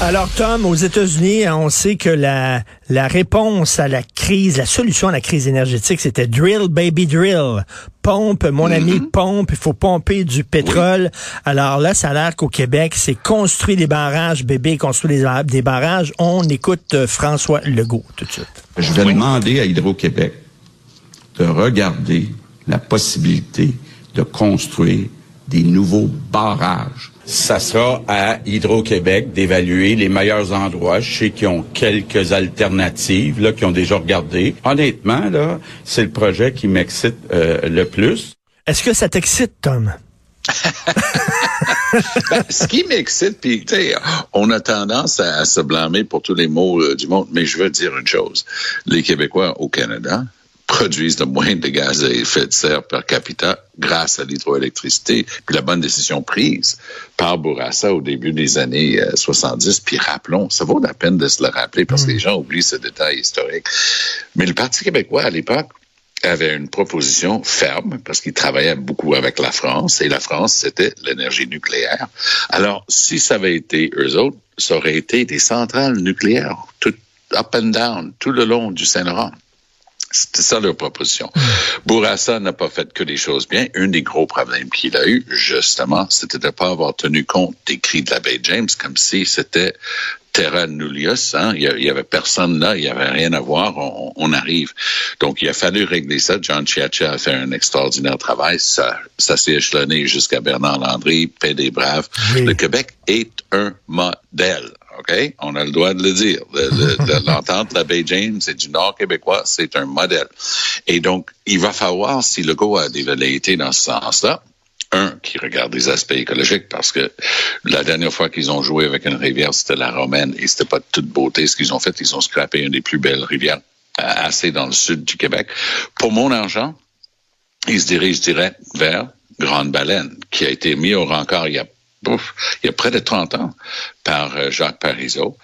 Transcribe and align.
Alors, 0.00 0.28
Tom, 0.28 0.66
aux 0.66 0.74
États-Unis, 0.74 1.48
on 1.48 1.70
sait 1.70 1.96
que 1.96 2.10
la, 2.10 2.62
la 2.90 3.08
réponse 3.08 3.78
à 3.78 3.88
la 3.88 4.02
crise, 4.02 4.58
la 4.58 4.66
solution 4.66 5.08
à 5.08 5.12
la 5.12 5.20
crise 5.20 5.48
énergétique, 5.48 6.00
c'était 6.00 6.26
drill, 6.26 6.68
baby, 6.68 7.06
drill. 7.06 7.64
Pompe, 8.02 8.44
mon 8.44 8.70
ami, 8.70 9.00
pompe. 9.00 9.50
Il 9.52 9.56
faut 9.56 9.72
pomper 9.72 10.24
du 10.24 10.44
pétrole. 10.44 11.10
Alors 11.46 11.78
là, 11.78 11.94
ça 11.94 12.10
a 12.10 12.12
l'air 12.12 12.36
qu'au 12.36 12.48
Québec, 12.48 12.94
c'est 12.96 13.14
construire 13.14 13.78
des 13.78 13.86
barrages, 13.86 14.44
bébé, 14.44 14.76
construire 14.76 15.44
des, 15.44 15.50
des 15.50 15.62
barrages. 15.62 16.12
On 16.18 16.42
écoute 16.42 16.92
euh, 16.92 17.06
François 17.06 17.60
Legault 17.62 18.04
tout 18.16 18.26
de 18.26 18.32
suite. 18.32 18.46
Je 18.76 18.92
vais 18.92 19.04
demander 19.04 19.60
à 19.60 19.64
Hydro-Québec 19.64 20.34
de 21.38 21.46
regarder 21.46 22.28
la 22.66 22.78
possibilité 22.78 23.72
de 24.14 24.22
construire 24.22 25.06
des 25.48 25.62
nouveaux 25.62 26.10
barrages 26.30 27.13
ça 27.26 27.58
sera 27.58 28.02
à 28.08 28.38
Hydro-Québec 28.44 29.32
d'évaluer 29.32 29.96
les 29.96 30.08
meilleurs 30.08 30.52
endroits. 30.52 31.00
Je 31.00 31.18
sais 31.18 31.30
qu'ils 31.30 31.48
ont 31.48 31.62
quelques 31.62 32.32
alternatives 32.32 33.40
là, 33.40 33.52
qui 33.52 33.64
ont 33.64 33.70
déjà 33.70 33.96
regardé. 33.96 34.54
Honnêtement, 34.64 35.30
là, 35.30 35.58
c'est 35.84 36.02
le 36.02 36.10
projet 36.10 36.52
qui 36.52 36.68
m'excite 36.68 37.16
euh, 37.32 37.68
le 37.68 37.84
plus. 37.86 38.34
Est-ce 38.66 38.82
que 38.82 38.92
ça 38.92 39.08
t'excite, 39.08 39.52
Tom? 39.60 39.92
ben, 42.30 42.44
ce 42.50 42.66
qui 42.66 42.84
m'excite, 42.84 43.40
puis 43.40 43.64
on 44.32 44.50
a 44.50 44.60
tendance 44.60 45.20
à, 45.20 45.44
se 45.44 45.60
blâmer 45.60 46.04
pour 46.04 46.22
tous 46.22 46.34
les 46.34 46.48
maux 46.48 46.80
euh, 46.82 46.94
du 46.94 47.06
monde, 47.06 47.28
mais 47.32 47.46
je 47.46 47.58
veux 47.58 47.70
dire 47.70 47.96
une 47.96 48.06
chose. 48.06 48.44
Les 48.86 49.02
Québécois 49.02 49.60
au 49.60 49.68
Canada, 49.68 50.24
produisent 50.66 51.20
le 51.20 51.26
moins 51.26 51.54
de 51.54 51.68
gaz 51.68 52.04
à 52.04 52.08
effet 52.08 52.46
de 52.46 52.52
serre 52.52 52.82
per 52.82 53.00
capita 53.06 53.58
grâce 53.78 54.18
à 54.18 54.24
l'hydroélectricité, 54.24 55.26
puis 55.46 55.54
la 55.54 55.62
bonne 55.62 55.80
décision 55.80 56.22
prise 56.22 56.78
par 57.16 57.38
Bourassa 57.38 57.92
au 57.92 58.00
début 58.00 58.32
des 58.32 58.58
années 58.58 58.98
70. 59.14 59.68
Euh, 59.68 59.82
puis 59.84 59.98
rappelons, 59.98 60.48
ça 60.50 60.64
vaut 60.64 60.80
la 60.80 60.94
peine 60.94 61.18
de 61.18 61.28
se 61.28 61.42
le 61.42 61.48
rappeler 61.48 61.84
parce 61.84 62.04
que 62.04 62.10
les 62.10 62.16
mm. 62.16 62.20
gens 62.20 62.36
oublient 62.36 62.62
ce 62.62 62.76
détail 62.76 63.20
historique. 63.20 63.66
Mais 64.36 64.46
le 64.46 64.54
Parti 64.54 64.84
québécois, 64.84 65.24
à 65.24 65.30
l'époque, 65.30 65.70
avait 66.22 66.54
une 66.54 66.68
proposition 66.68 67.42
ferme 67.42 67.98
parce 68.04 68.20
qu'il 68.20 68.32
travaillait 68.32 68.76
beaucoup 68.76 69.14
avec 69.14 69.38
la 69.38 69.52
France 69.52 70.00
et 70.00 70.08
la 70.08 70.20
France, 70.20 70.54
c'était 70.54 70.94
l'énergie 71.04 71.46
nucléaire. 71.46 72.06
Alors, 72.48 72.84
si 72.88 73.18
ça 73.18 73.34
avait 73.34 73.56
été 73.56 73.90
eux 73.96 74.16
autres, 74.16 74.38
ça 74.56 74.76
aurait 74.76 74.96
été 74.96 75.24
des 75.24 75.38
centrales 75.38 75.96
nucléaires, 75.96 76.56
tout 76.80 76.94
up 77.34 77.54
and 77.54 77.70
down, 77.72 78.12
tout 78.18 78.30
le 78.30 78.44
long 78.44 78.70
du 78.70 78.86
Saint-Laurent. 78.86 79.32
C'était 80.14 80.42
ça 80.42 80.60
leur 80.60 80.76
proposition. 80.76 81.28
Bourassa 81.86 82.38
n'a 82.38 82.52
pas 82.52 82.68
fait 82.68 82.92
que 82.92 83.02
des 83.02 83.16
choses 83.16 83.48
bien. 83.48 83.66
Un 83.74 83.88
des 83.88 84.02
gros 84.02 84.26
problèmes 84.26 84.70
qu'il 84.70 84.96
a 84.96 85.08
eu, 85.08 85.26
justement, 85.28 86.06
c'était 86.08 86.38
de 86.38 86.46
ne 86.46 86.52
pas 86.52 86.70
avoir 86.70 86.94
tenu 86.94 87.24
compte 87.24 87.56
des 87.66 87.80
cris 87.80 88.02
de 88.02 88.12
la 88.12 88.20
baie 88.20 88.38
James 88.44 88.68
comme 88.80 88.96
si 88.96 89.26
c'était 89.26 89.74
terra 90.32 90.68
nullius. 90.68 91.34
Hein? 91.34 91.54
Il 91.56 91.62
y 91.62 91.90
avait 91.90 92.04
personne 92.04 92.60
là, 92.60 92.76
il 92.76 92.82
n'y 92.82 92.88
avait 92.88 93.08
rien 93.08 93.32
à 93.32 93.40
voir. 93.40 93.74
On, 94.16 94.32
arrive. 94.32 94.72
Donc, 95.18 95.42
il 95.42 95.48
a 95.48 95.52
fallu 95.52 95.82
régler 95.82 96.20
ça. 96.20 96.36
John 96.40 96.64
Chiacha 96.64 97.12
a 97.12 97.18
fait 97.18 97.34
un 97.34 97.50
extraordinaire 97.50 98.18
travail. 98.18 98.60
Ça, 98.60 99.00
ça 99.18 99.36
s'est 99.36 99.54
échelonné 99.54 100.06
jusqu'à 100.06 100.40
Bernard 100.40 100.78
Landry, 100.78 101.26
Paix 101.26 101.54
des 101.54 101.72
Braves. 101.72 102.08
Le 102.36 102.52
Québec 102.54 102.94
est 103.08 103.32
un 103.50 103.74
modèle. 103.88 104.70
OK? 105.08 105.34
On 105.40 105.54
a 105.54 105.64
le 105.64 105.70
droit 105.70 105.94
de 105.94 106.02
le 106.02 106.12
dire. 106.12 106.40
L'entente 107.26 107.70
de 107.70 107.74
la 107.74 107.84
Bay 107.84 108.02
James 108.06 108.40
et 108.46 108.54
du 108.54 108.70
Nord 108.70 108.94
québécois, 108.96 109.42
c'est 109.44 109.76
un 109.76 109.84
modèle. 109.84 110.28
Et 110.86 111.00
donc, 111.00 111.30
il 111.46 111.58
va 111.58 111.72
falloir, 111.72 112.22
si 112.22 112.42
le 112.42 112.54
go 112.54 112.76
a 112.76 112.88
des 112.88 113.02
velléités 113.02 113.56
dans 113.56 113.72
ce 113.72 113.84
sens-là, 113.84 114.42
un, 114.92 115.18
qui 115.22 115.38
regarde 115.38 115.74
les 115.74 115.88
aspects 115.88 116.12
écologiques, 116.12 116.68
parce 116.68 116.92
que 116.92 117.10
la 117.64 117.82
dernière 117.82 118.12
fois 118.12 118.28
qu'ils 118.28 118.50
ont 118.50 118.62
joué 118.62 118.84
avec 118.84 119.04
une 119.06 119.16
rivière, 119.16 119.52
c'était 119.52 119.76
la 119.76 119.90
Romaine, 119.90 120.34
et 120.38 120.46
c'était 120.46 120.64
pas 120.64 120.78
de 120.78 120.84
toute 120.92 121.06
beauté. 121.06 121.46
Ce 121.46 121.56
qu'ils 121.56 121.74
ont 121.74 121.80
fait, 121.80 122.00
ils 122.00 122.14
ont 122.14 122.20
scrappé 122.20 122.60
une 122.60 122.70
des 122.70 122.80
plus 122.80 122.98
belles 122.98 123.24
rivières 123.24 123.60
assez 123.96 124.52
dans 124.52 124.66
le 124.66 124.72
sud 124.72 125.04
du 125.04 125.16
Québec. 125.16 125.48
Pour 125.98 126.12
mon 126.12 126.30
argent, 126.30 126.74
ils 127.68 127.80
se 127.80 127.86
dirigent 127.86 128.20
direct 128.20 128.60
vers 128.74 129.08
Grande 129.38 129.72
Baleine, 129.72 130.16
qui 130.30 130.44
a 130.44 130.50
été 130.50 130.76
mis 130.76 130.94
au 130.94 131.04
rencard 131.04 131.48
il 131.48 131.54
y 131.54 131.58
a 131.58 131.66
il 132.62 132.66
y 132.66 132.68
a 132.68 132.72
près 132.72 132.90
de 132.90 132.98
30 132.98 133.34
ans 133.34 133.54
par 134.02 134.36
euh, 134.36 134.50
Jacques 134.50 134.80
Parizeau. 134.80 135.36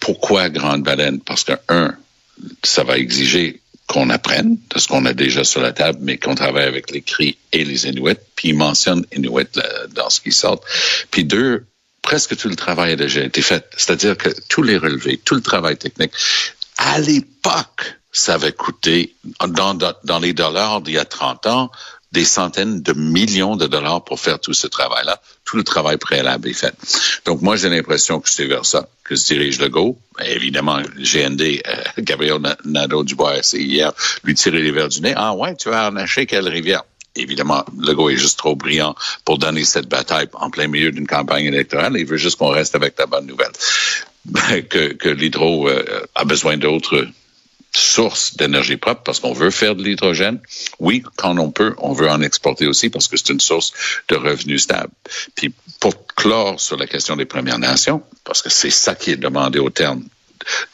Pourquoi 0.00 0.48
Grande 0.48 0.82
Baleine? 0.82 1.20
Parce 1.20 1.44
que, 1.44 1.52
un, 1.68 1.94
ça 2.64 2.84
va 2.84 2.98
exiger 2.98 3.60
qu'on 3.86 4.10
apprenne 4.10 4.56
de 4.74 4.78
ce 4.78 4.88
qu'on 4.88 5.04
a 5.06 5.12
déjà 5.12 5.44
sur 5.44 5.60
la 5.60 5.72
table, 5.72 5.98
mais 6.00 6.18
qu'on 6.18 6.34
travaille 6.34 6.66
avec 6.66 6.90
les 6.90 7.02
cris 7.02 7.36
et 7.52 7.64
les 7.64 7.86
Inuits. 7.86 8.16
Puis 8.36 8.48
il 8.48 8.56
mentionne 8.56 9.04
Inuit 9.14 9.48
dans 9.90 10.08
ce 10.08 10.20
qui 10.20 10.32
sort. 10.32 10.60
Puis 11.10 11.24
deux, 11.24 11.66
presque 12.00 12.36
tout 12.36 12.48
le 12.48 12.56
travail 12.56 12.92
a 12.92 12.96
déjà 12.96 13.22
été 13.22 13.42
fait. 13.42 13.68
C'est-à-dire 13.76 14.16
que 14.16 14.30
tous 14.48 14.62
les 14.62 14.76
relevés, 14.76 15.18
tout 15.18 15.34
le 15.34 15.42
travail 15.42 15.76
technique, 15.76 16.12
à 16.78 16.98
l'époque, 17.00 17.96
ça 18.12 18.34
avait 18.34 18.52
coûté, 18.52 19.14
dans, 19.46 19.74
dans 19.74 20.18
les 20.18 20.32
dollars 20.32 20.80
d'il 20.80 20.94
y 20.94 20.98
a 20.98 21.04
30 21.04 21.46
ans, 21.46 21.70
des 22.12 22.24
centaines 22.24 22.82
de 22.82 22.92
millions 22.92 23.56
de 23.56 23.66
dollars 23.66 24.04
pour 24.04 24.20
faire 24.20 24.38
tout 24.38 24.52
ce 24.52 24.66
travail-là. 24.66 25.20
Tout 25.44 25.56
le 25.56 25.64
travail 25.64 25.96
préalable 25.96 26.48
est 26.48 26.54
fait. 26.54 26.74
Donc, 27.24 27.42
moi, 27.42 27.56
j'ai 27.56 27.68
l'impression 27.68 28.20
que 28.20 28.30
c'est 28.30 28.46
vers 28.46 28.66
ça 28.66 28.88
que 29.04 29.16
se 29.16 29.32
dirige 29.32 29.58
le 29.58 29.68
go. 29.68 29.98
Évidemment, 30.24 30.80
GND, 30.96 31.40
euh, 31.40 31.82
Gabriel 31.98 32.38
Nadeau-Dubois, 32.64 33.54
hier, 33.54 33.92
lui 34.24 34.34
tirer 34.34 34.62
les 34.62 34.70
verres 34.70 34.88
du 34.88 35.00
nez. 35.00 35.14
Ah 35.16 35.34
ouais, 35.34 35.56
tu 35.56 35.70
vas 35.70 35.86
arnacher 35.86 36.26
quelle 36.26 36.48
rivière? 36.48 36.84
Évidemment, 37.14 37.64
le 37.78 37.92
go 37.94 38.08
est 38.08 38.16
juste 38.16 38.38
trop 38.38 38.56
brillant 38.56 38.94
pour 39.24 39.38
donner 39.38 39.64
cette 39.64 39.88
bataille 39.88 40.28
en 40.34 40.50
plein 40.50 40.66
milieu 40.66 40.92
d'une 40.92 41.06
campagne 41.06 41.46
électorale. 41.46 41.94
Il 41.96 42.06
veut 42.06 42.16
juste 42.16 42.38
qu'on 42.38 42.48
reste 42.48 42.74
avec 42.74 42.94
ta 42.94 43.06
bonne 43.06 43.26
nouvelle. 43.26 43.52
que, 44.68 44.92
que 44.92 45.08
l'hydro 45.08 45.68
euh, 45.68 46.06
a 46.14 46.24
besoin 46.24 46.56
d'autres 46.56 47.06
source 47.74 48.36
d'énergie 48.36 48.76
propre 48.76 49.02
parce 49.02 49.20
qu'on 49.20 49.32
veut 49.32 49.50
faire 49.50 49.74
de 49.74 49.82
l'hydrogène. 49.82 50.40
Oui, 50.78 51.02
quand 51.16 51.36
on 51.38 51.50
peut, 51.50 51.74
on 51.78 51.92
veut 51.92 52.08
en 52.08 52.20
exporter 52.20 52.66
aussi 52.66 52.90
parce 52.90 53.08
que 53.08 53.16
c'est 53.16 53.30
une 53.30 53.40
source 53.40 53.72
de 54.08 54.16
revenus 54.16 54.62
stable. 54.62 54.92
Puis 55.34 55.54
pour 55.80 56.06
clore 56.06 56.60
sur 56.60 56.76
la 56.76 56.86
question 56.86 57.16
des 57.16 57.24
Premières 57.24 57.58
Nations, 57.58 58.02
parce 58.24 58.42
que 58.42 58.50
c'est 58.50 58.70
ça 58.70 58.94
qui 58.94 59.10
est 59.10 59.16
demandé 59.16 59.58
au 59.58 59.70
terme 59.70 60.04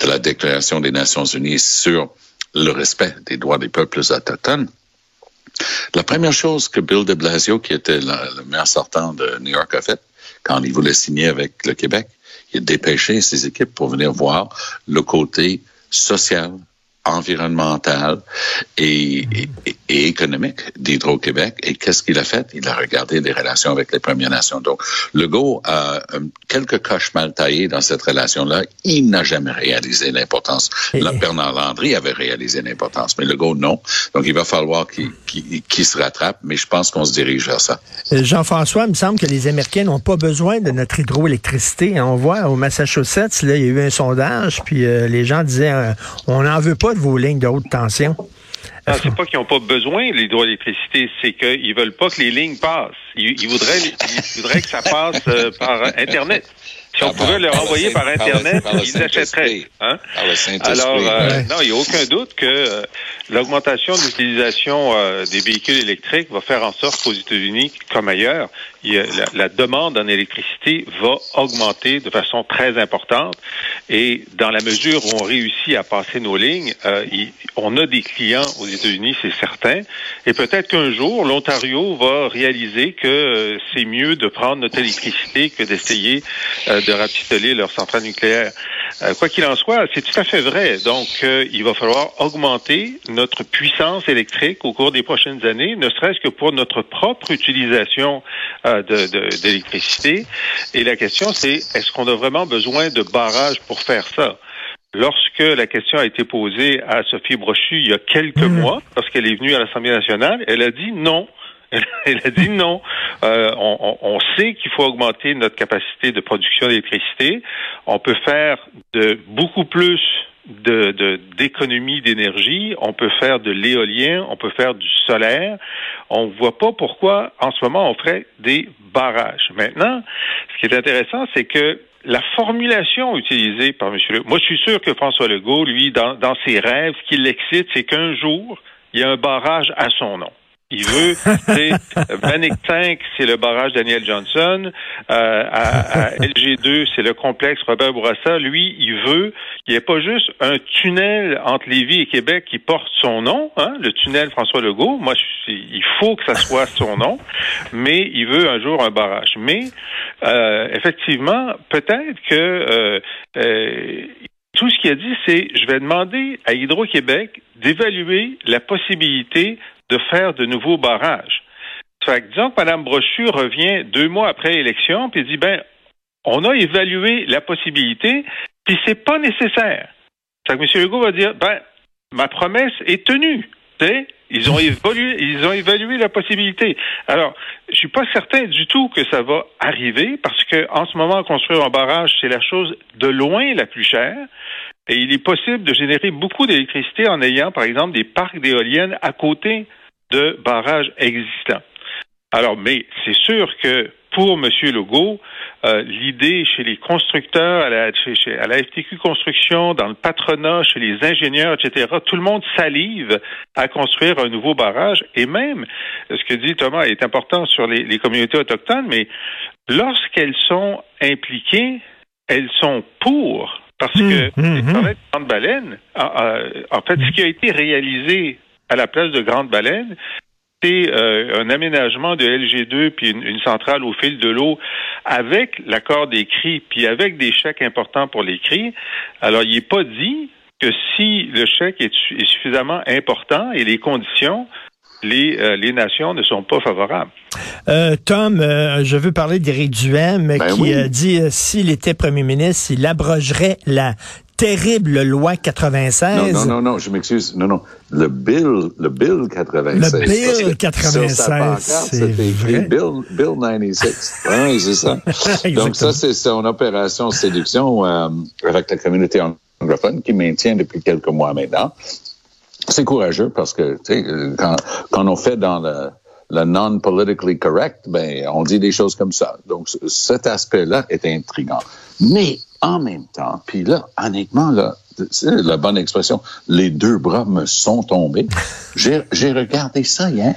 de 0.00 0.06
la 0.06 0.18
Déclaration 0.18 0.80
des 0.80 0.90
Nations 0.90 1.24
Unies 1.24 1.60
sur 1.60 2.10
le 2.54 2.70
respect 2.70 3.14
des 3.26 3.36
droits 3.36 3.58
des 3.58 3.68
peuples 3.68 4.00
autochtones, 4.00 4.68
la 5.94 6.02
première 6.02 6.32
chose 6.32 6.68
que 6.68 6.80
Bill 6.80 7.04
de 7.04 7.14
Blasio, 7.14 7.58
qui 7.58 7.72
était 7.72 8.00
le 8.00 8.44
maire 8.44 8.66
sortant 8.66 9.12
de 9.12 9.38
New 9.40 9.52
York, 9.52 9.74
a 9.74 9.82
fait 9.82 10.00
quand 10.42 10.62
il 10.62 10.72
voulait 10.72 10.94
signer 10.94 11.26
avec 11.26 11.66
le 11.66 11.74
Québec, 11.74 12.08
il 12.52 12.58
a 12.58 12.60
dépêché 12.60 13.20
ses 13.20 13.46
équipes 13.46 13.74
pour 13.74 13.88
venir 13.88 14.12
voir 14.12 14.48
le 14.86 15.02
côté 15.02 15.60
social, 15.90 16.52
environnementale 17.08 18.20
et, 18.76 19.26
économique 19.88 20.60
d'Hydro-Québec. 20.78 21.56
Et 21.62 21.74
qu'est-ce 21.74 22.02
qu'il 22.02 22.18
a 22.18 22.24
fait? 22.24 22.46
Il 22.54 22.68
a 22.68 22.74
regardé 22.74 23.20
les 23.20 23.32
relations 23.32 23.72
avec 23.72 23.92
les 23.92 23.98
Premières 23.98 24.30
Nations. 24.30 24.60
Donc, 24.60 24.82
Legault 25.14 25.60
a 25.64 26.02
euh, 26.14 26.20
quelques 26.46 26.82
coches 26.82 27.12
mal 27.14 27.32
taillées 27.32 27.68
dans 27.68 27.80
cette 27.80 28.02
relation-là. 28.02 28.62
Il 28.84 29.08
n'a 29.08 29.24
jamais 29.24 29.50
réalisé 29.50 30.12
l'importance. 30.12 30.70
Bernard 30.92 31.52
Landry 31.52 31.94
avait 31.94 32.12
réalisé 32.12 32.62
l'importance, 32.62 33.16
mais 33.18 33.24
Legault, 33.24 33.54
non. 33.54 33.80
Donc, 34.14 34.24
il 34.26 34.34
va 34.34 34.44
falloir 34.44 34.86
qu'il 34.86 35.84
se 35.84 35.98
rattrape, 35.98 36.38
mais 36.42 36.56
je 36.56 36.66
pense 36.66 36.90
qu'on 36.90 37.04
se 37.04 37.12
dirige 37.12 37.46
vers 37.46 37.60
ça. 37.60 37.80
Euh, 38.12 38.22
Jean-François, 38.22 38.84
il 38.84 38.90
me 38.90 38.94
semble 38.94 39.18
que 39.18 39.26
les 39.26 39.46
Américains 39.46 39.84
n'ont 39.84 40.00
pas 40.00 40.16
besoin 40.16 40.60
de 40.60 40.70
notre 40.70 41.00
hydroélectricité. 41.00 42.00
On 42.00 42.16
voit 42.16 42.48
au 42.48 42.56
Massachusetts, 42.56 43.42
là, 43.42 43.56
il 43.56 43.62
y 43.62 43.64
a 43.64 43.68
eu 43.68 43.80
un 43.80 43.90
sondage, 43.90 44.62
puis 44.64 44.84
euh, 44.84 45.08
les 45.08 45.24
gens 45.24 45.42
disaient, 45.44 45.94
on 46.26 46.42
n'en 46.42 46.60
veut 46.60 46.74
pas 46.74 46.94
vos 46.98 47.16
lignes 47.16 47.38
de 47.38 47.46
haute 47.46 47.70
tension? 47.70 48.16
Non, 48.86 48.94
c'est 49.02 49.14
pas 49.14 49.26
qu'ils 49.26 49.38
n'ont 49.38 49.44
pas 49.44 49.58
besoin 49.58 50.10
de 50.10 50.14
l'hydroélectricité, 50.14 51.10
c'est 51.20 51.32
qu'ils 51.32 51.74
veulent 51.74 51.92
pas 51.92 52.08
que 52.08 52.20
les 52.22 52.30
lignes 52.30 52.56
passent. 52.56 52.92
Ils, 53.16 53.48
voudraient, 53.48 53.80
ils 53.80 54.40
voudraient 54.40 54.62
que 54.62 54.68
ça 54.68 54.82
passe 54.82 55.20
euh, 55.28 55.50
par 55.58 55.82
Internet. 55.98 56.48
Si 56.96 57.04
on 57.04 57.12
pouvait 57.12 57.38
le 57.38 57.50
renvoyer 57.50 57.90
par 57.90 58.08
Internet, 58.08 58.64
ils 58.82 59.02
achèteraient. 59.02 59.68
Hein? 59.80 59.98
Alors, 60.62 60.96
euh, 60.96 61.42
non, 61.50 61.56
il 61.60 61.70
n'y 61.70 61.76
a 61.76 61.80
aucun 61.80 62.04
doute 62.06 62.34
que 62.34 62.46
euh, 62.46 62.82
l'augmentation 63.30 63.94
de 63.94 64.00
l'utilisation 64.00 64.94
des 65.30 65.40
véhicules 65.40 65.78
électriques 65.78 66.30
va 66.30 66.40
faire 66.40 66.64
en 66.64 66.72
sorte 66.72 67.02
qu'aux 67.02 67.12
États-Unis, 67.12 67.72
comme 67.92 68.08
ailleurs, 68.08 68.48
la, 69.34 69.48
demande 69.48 69.98
en 69.98 70.08
électricité 70.08 70.86
va 71.00 71.16
augmenter 71.34 72.00
de 72.00 72.10
façon 72.10 72.42
très 72.42 72.80
importante. 72.80 73.36
Et 73.90 74.24
dans 74.34 74.50
la 74.50 74.60
mesure 74.60 75.04
où 75.06 75.10
on 75.20 75.24
réussit 75.24 75.74
à 75.76 75.82
passer 75.82 76.20
nos 76.20 76.36
lignes, 76.36 76.74
euh, 76.84 77.06
on 77.56 77.76
a 77.76 77.86
des 77.86 78.02
clients 78.02 78.46
aux 78.60 78.66
États-Unis, 78.66 79.16
c'est 79.20 79.32
certain. 79.34 79.80
Et 80.26 80.32
peut-être 80.32 80.68
qu'un 80.68 80.92
jour, 80.92 81.24
l'Ontario 81.24 81.96
va 81.96 82.28
réaliser 82.28 82.92
que 82.92 83.08
euh, 83.08 83.58
c'est 83.72 83.84
mieux 83.84 84.16
de 84.16 84.28
prendre 84.28 84.56
notre 84.56 84.78
électricité 84.78 85.50
que 85.50 85.62
d'essayer 85.62 86.22
euh, 86.68 86.80
de 86.80 86.92
rapistoler 86.92 87.54
leur 87.54 87.70
centrale 87.70 88.02
nucléaire. 88.02 88.52
Euh, 89.02 89.14
quoi 89.14 89.28
qu'il 89.28 89.44
en 89.44 89.56
soit, 89.56 89.86
c'est 89.94 90.02
tout 90.02 90.18
à 90.18 90.24
fait 90.24 90.40
vrai. 90.40 90.78
Donc, 90.84 91.08
il 91.22 91.64
va 91.64 91.74
falloir 91.74 92.20
augmenter 92.20 93.00
notre 93.08 93.42
puissance 93.42 94.08
électrique 94.08 94.64
au 94.64 94.72
cours 94.72 94.92
des 94.92 95.02
prochaines 95.02 95.44
années, 95.44 95.76
ne 95.76 95.90
serait-ce 95.90 96.20
que 96.20 96.28
pour 96.28 96.52
notre 96.52 96.82
propre 96.82 97.30
utilisation 97.30 98.22
d'électricité. 98.64 100.26
Et 100.74 100.84
la 100.84 100.96
question, 100.96 101.32
c'est 101.32 101.56
est-ce 101.74 101.92
qu'on 101.92 102.06
a 102.08 102.14
vraiment 102.14 102.46
besoin 102.46 102.88
de 102.88 103.02
barrages 103.02 103.60
pour 103.66 103.77
faire 103.82 104.04
ça? 104.04 104.38
Lorsque 104.94 105.38
la 105.38 105.66
question 105.66 105.98
a 105.98 106.06
été 106.06 106.24
posée 106.24 106.82
à 106.82 107.02
Sophie 107.04 107.36
Brochu 107.36 107.76
il 107.76 107.90
y 107.90 107.92
a 107.92 107.98
quelques 107.98 108.38
mmh. 108.38 108.60
mois, 108.60 108.80
lorsqu'elle 108.96 109.26
est 109.26 109.36
venue 109.36 109.54
à 109.54 109.58
l'Assemblée 109.58 109.90
nationale, 109.90 110.44
elle 110.46 110.62
a 110.62 110.70
dit 110.70 110.92
non. 110.92 111.28
Elle 111.70 112.20
a 112.24 112.30
dit 112.30 112.48
non. 112.48 112.80
Euh, 113.24 113.50
on, 113.56 113.98
on, 114.00 114.18
sait 114.36 114.54
qu'il 114.54 114.70
faut 114.72 114.84
augmenter 114.84 115.34
notre 115.34 115.56
capacité 115.56 116.12
de 116.12 116.20
production 116.20 116.68
d'électricité. 116.68 117.42
On 117.86 117.98
peut 117.98 118.16
faire 118.24 118.58
de 118.92 119.18
beaucoup 119.26 119.64
plus 119.64 120.00
de 120.48 121.20
d'énergie, 122.00 122.74
on 122.78 122.92
peut 122.92 123.10
faire 123.20 123.40
de 123.40 123.50
l'éolien, 123.50 124.26
on 124.30 124.36
peut 124.36 124.50
faire 124.56 124.74
du 124.74 124.88
solaire. 125.06 125.58
On 126.10 126.26
ne 126.26 126.32
voit 126.32 126.56
pas 126.56 126.72
pourquoi 126.72 127.32
en 127.40 127.52
ce 127.52 127.64
moment 127.64 127.90
on 127.90 127.94
ferait 127.94 128.26
des 128.38 128.68
barrages. 128.92 129.50
Maintenant, 129.54 130.02
ce 130.54 130.58
qui 130.60 130.72
est 130.72 130.76
intéressant, 130.76 131.26
c'est 131.34 131.44
que 131.44 131.80
la 132.04 132.22
formulation 132.36 133.18
utilisée 133.18 133.72
par 133.72 133.88
M. 133.88 133.98
Legault, 134.08 134.28
moi 134.28 134.38
je 134.38 134.44
suis 134.44 134.58
sûr 134.58 134.80
que 134.80 134.94
François 134.94 135.28
Legault, 135.28 135.64
lui, 135.64 135.92
dans, 135.92 136.14
dans 136.14 136.34
ses 136.46 136.60
rêves, 136.60 136.94
ce 137.02 137.14
qui 137.14 137.20
l'excite, 137.20 137.68
c'est 137.74 137.84
qu'un 137.84 138.14
jour, 138.14 138.58
il 138.94 139.00
y 139.00 139.02
a 139.02 139.10
un 139.10 139.16
barrage 139.16 139.70
à 139.76 139.88
son 139.98 140.16
nom. 140.16 140.30
Il 140.70 140.84
veut, 140.84 141.14
c'est 141.14 141.70
5, 142.66 142.98
c'est 143.16 143.24
le 143.24 143.36
barrage 143.36 143.72
Daniel 143.72 144.04
Johnson. 144.04 144.70
Euh, 145.10 145.44
à, 145.50 146.10
LG2, 146.16 146.86
c'est 146.94 147.00
le 147.00 147.14
complexe 147.14 147.62
Robert 147.62 147.94
Bourassa. 147.94 148.38
Lui, 148.38 148.76
il 148.78 148.94
veut 149.06 149.32
qu'il 149.64 149.72
n'y 149.72 149.76
ait 149.76 149.80
pas 149.80 149.98
juste 150.00 150.30
un 150.40 150.58
tunnel 150.58 151.40
entre 151.42 151.70
Lévis 151.70 152.02
et 152.02 152.06
Québec 152.06 152.44
qui 152.50 152.58
porte 152.58 152.86
son 153.00 153.22
nom, 153.22 153.50
hein, 153.56 153.76
le 153.80 153.92
tunnel 153.92 154.30
François 154.30 154.60
Legault. 154.60 154.98
Moi, 154.98 155.14
il 155.46 155.82
faut 156.00 156.16
que 156.16 156.24
ça 156.26 156.34
soit 156.34 156.66
son 156.66 156.98
nom, 156.98 157.18
mais 157.72 158.10
il 158.12 158.26
veut 158.26 158.50
un 158.50 158.60
jour 158.60 158.82
un 158.82 158.90
barrage. 158.90 159.36
Mais 159.38 159.60
euh, 160.22 160.68
effectivement, 160.74 161.54
peut-être 161.70 162.20
que 162.28 163.00
euh, 163.38 164.06
tout 164.52 164.68
ce 164.68 164.78
qu'il 164.80 164.90
a 164.90 164.96
dit, 164.96 165.14
c'est 165.26 165.48
je 165.54 165.66
vais 165.66 165.80
demander 165.80 166.38
à 166.44 166.52
Hydro-Québec 166.52 167.40
d'évaluer 167.56 168.38
la 168.44 168.60
possibilité 168.60 169.58
de 169.90 169.98
faire 170.10 170.34
de 170.34 170.46
nouveaux 170.46 170.78
barrages. 170.78 171.42
Fait 172.04 172.20
que, 172.22 172.28
disons 172.28 172.50
que 172.50 172.60
Mme 172.60 172.84
Brochu 172.84 173.26
revient 173.26 173.84
deux 173.84 174.08
mois 174.08 174.28
après 174.28 174.52
l'élection, 174.52 175.10
puis 175.10 175.24
dit, 175.24 175.36
ben, 175.36 175.62
on 176.24 176.44
a 176.44 176.54
évalué 176.54 177.26
la 177.26 177.40
possibilité, 177.40 178.24
puis 178.64 178.78
c'est 178.86 179.04
pas 179.04 179.18
nécessaire. 179.18 179.88
Fait 180.46 180.56
que 180.56 180.62
M. 180.62 180.82
Legault 180.82 181.00
va 181.00 181.12
dire, 181.12 181.34
ben, 181.34 181.60
ma 182.12 182.28
promesse 182.28 182.72
est 182.86 183.06
tenue. 183.06 183.48
Ils 184.30 184.50
ont 184.50 184.58
évolué, 184.58 185.16
ils 185.20 185.46
ont 185.46 185.52
évalué 185.52 185.96
la 185.96 186.08
possibilité. 186.08 186.76
Alors, 187.06 187.34
je 187.70 187.76
suis 187.76 187.88
pas 187.88 188.04
certain 188.12 188.44
du 188.44 188.66
tout 188.66 188.88
que 188.88 189.04
ça 189.10 189.22
va 189.22 189.44
arriver 189.60 190.18
parce 190.22 190.42
que 190.44 190.66
en 190.70 190.86
ce 190.86 190.96
moment, 190.96 191.22
construire 191.24 191.64
un 191.64 191.70
barrage, 191.70 192.12
c'est 192.20 192.28
la 192.28 192.40
chose 192.40 192.76
de 192.96 193.08
loin 193.08 193.54
la 193.54 193.66
plus 193.66 193.84
chère. 193.84 194.16
Et 194.88 194.96
il 194.96 195.12
est 195.12 195.22
possible 195.22 195.64
de 195.64 195.74
générer 195.74 196.10
beaucoup 196.10 196.46
d'électricité 196.46 197.08
en 197.08 197.20
ayant, 197.20 197.52
par 197.52 197.64
exemple, 197.64 197.92
des 197.92 198.04
parcs 198.04 198.40
d'éoliennes 198.40 198.96
à 199.02 199.12
côté 199.12 199.66
de 200.10 200.38
barrages 200.44 200.92
existants. 200.98 201.62
Alors, 202.32 202.56
mais 202.56 202.84
c'est 203.04 203.16
sûr 203.16 203.48
que 203.62 203.90
pour 204.12 204.32
M. 204.32 204.50
Legault, 204.72 205.20
euh, 205.64 205.82
l'idée 205.82 206.44
chez 206.44 206.64
les 206.64 206.76
constructeurs, 206.76 207.64
à 207.64 207.68
la, 207.68 207.84
à 207.84 208.46
la 208.46 208.58
FTQ 208.58 208.96
Construction, 208.98 209.74
dans 209.74 209.88
le 209.88 209.94
patronat, 209.94 210.62
chez 210.62 210.80
les 210.80 210.98
ingénieurs, 211.02 211.54
etc., 211.54 211.86
tout 212.04 212.16
le 212.16 212.22
monde 212.22 212.42
salive 212.56 213.18
à 213.54 213.68
construire 213.68 214.18
un 214.18 214.28
nouveau 214.28 214.54
barrage. 214.54 215.04
Et 215.14 215.26
même, 215.26 215.66
ce 216.10 216.24
que 216.24 216.34
dit 216.34 216.54
Thomas 216.56 216.84
est 216.86 217.04
important 217.04 217.46
sur 217.46 217.66
les, 217.66 217.84
les 217.84 217.98
communautés 217.98 218.38
autochtones, 218.38 218.86
mais 218.88 219.08
lorsqu'elles 219.68 220.36
sont 220.48 220.82
impliquées, 221.00 221.80
elles 222.28 222.50
sont 222.60 222.82
pour 223.00 223.62
parce 223.78 223.92
que 223.92 224.30
mmh, 224.36 224.54
les 224.56 224.62
mmh. 224.62 224.94
Grande 225.12 225.28
Baleine, 225.28 225.78
en 225.94 226.80
fait, 226.82 226.98
ce 226.98 227.12
qui 227.12 227.22
a 227.22 227.28
été 227.28 227.52
réalisé 227.52 228.38
à 228.68 228.76
la 228.76 228.86
place 228.86 229.10
de 229.12 229.20
Grande 229.20 229.48
Baleine, 229.48 229.96
c'est 230.62 230.90
euh, 230.92 231.40
un 231.40 231.50
aménagement 231.50 232.16
de 232.16 232.24
LG2 232.24 232.90
puis 232.90 233.10
une, 233.10 233.38
centrale 233.40 233.84
au 233.84 233.92
fil 233.94 234.18
de 234.18 234.28
l'eau 234.28 234.58
avec 235.04 235.62
l'accord 235.66 236.08
des 236.08 236.26
cris 236.26 236.60
puis 236.68 236.86
avec 236.86 237.16
des 237.16 237.32
chèques 237.32 237.62
importants 237.62 238.08
pour 238.08 238.22
les 238.22 238.38
cris. 238.38 238.74
Alors, 239.20 239.42
il 239.44 239.54
n'est 239.54 239.60
pas 239.60 239.84
dit 239.84 240.30
que 240.60 240.68
si 240.96 241.24
le 241.24 241.46
chèque 241.46 241.80
est, 241.80 241.92
suffisamment 242.26 242.80
important 242.88 243.52
et 243.52 243.62
les 243.62 243.78
conditions, 243.78 244.48
les, 245.04 245.38
euh, 245.38 245.56
les 245.56 245.72
nations 245.72 246.12
ne 246.12 246.24
sont 246.24 246.42
pas 246.42 246.58
favorables. 246.58 247.12
Euh, 247.68 247.94
Tom, 248.04 248.38
je 248.40 248.96
veux 248.96 249.12
parler 249.12 249.38
d'Éric 249.38 249.70
Duhem 249.70 250.26
ben 250.26 250.38
qui 250.38 250.74
a 250.74 250.88
dit 250.88 251.20
s'il 251.30 251.70
était 251.70 251.94
premier 251.94 252.24
ministre, 252.24 252.72
il 252.76 252.84
abrogerait 252.84 253.58
la 253.66 253.94
terrible 254.38 255.02
loi 255.02 255.36
96. 255.36 256.32
Non, 256.32 256.46
non, 256.46 256.62
non, 256.62 256.78
je 256.78 256.90
m'excuse. 256.90 257.34
Non, 257.34 257.48
non. 257.48 257.60
Le 257.90 258.08
bill, 258.08 258.70
le 258.78 258.88
bill 258.88 259.28
96. 259.28 259.92
Le 259.92 260.06
bill 260.06 260.56
96. 260.56 261.88
C'est 261.90 262.10
écrit 262.10 262.60
bill, 262.60 263.02
bill 263.10 263.34
96. 263.38 264.12
ah, 264.26 264.46
c'est 264.58 264.74
ça. 264.74 264.98
Donc, 265.54 265.76
ça, 265.76 265.92
c'est 265.92 266.14
son 266.14 266.44
opération 266.44 267.10
séduction 267.10 267.84
euh, 267.84 268.08
avec 268.46 268.70
la 268.70 268.76
communauté 268.76 269.20
anglophone 269.60 270.02
qui 270.02 270.12
maintient 270.12 270.54
depuis 270.54 270.80
quelques 270.80 271.08
mois 271.08 271.34
maintenant. 271.34 271.74
C'est 272.68 272.84
courageux 272.84 273.30
parce 273.30 273.52
que, 273.52 273.76
tu 273.84 274.04
sais, 274.04 274.04
quand, 274.38 274.56
quand 274.90 275.06
on 275.08 275.16
fait 275.16 275.36
dans 275.36 275.58
le, 275.58 275.90
le 276.30 276.44
non-politically 276.44 277.38
correct, 277.38 277.86
ben, 277.88 278.28
on 278.28 278.44
dit 278.44 278.60
des 278.60 278.72
choses 278.72 278.94
comme 278.94 279.12
ça. 279.12 279.36
Donc, 279.46 279.68
cet 279.88 280.28
aspect-là 280.28 280.86
est 280.90 281.04
intrigant. 281.06 281.60
Mais 282.00 282.38
en 282.60 282.80
même 282.80 283.06
temps, 283.06 283.40
puis 283.46 283.64
là, 283.64 283.86
honnêtement, 283.96 284.50
là, 284.50 284.76
c'est 285.10 285.42
la 285.42 285.56
bonne 285.56 285.78
expression, 285.78 286.20
les 286.48 286.70
deux 286.70 286.98
bras 286.98 287.24
me 287.24 287.46
sont 287.46 287.82
tombés. 287.82 288.26
J'ai 288.76 289.32
regardé 289.32 289.84
ça 289.84 290.10
hier. 290.10 290.34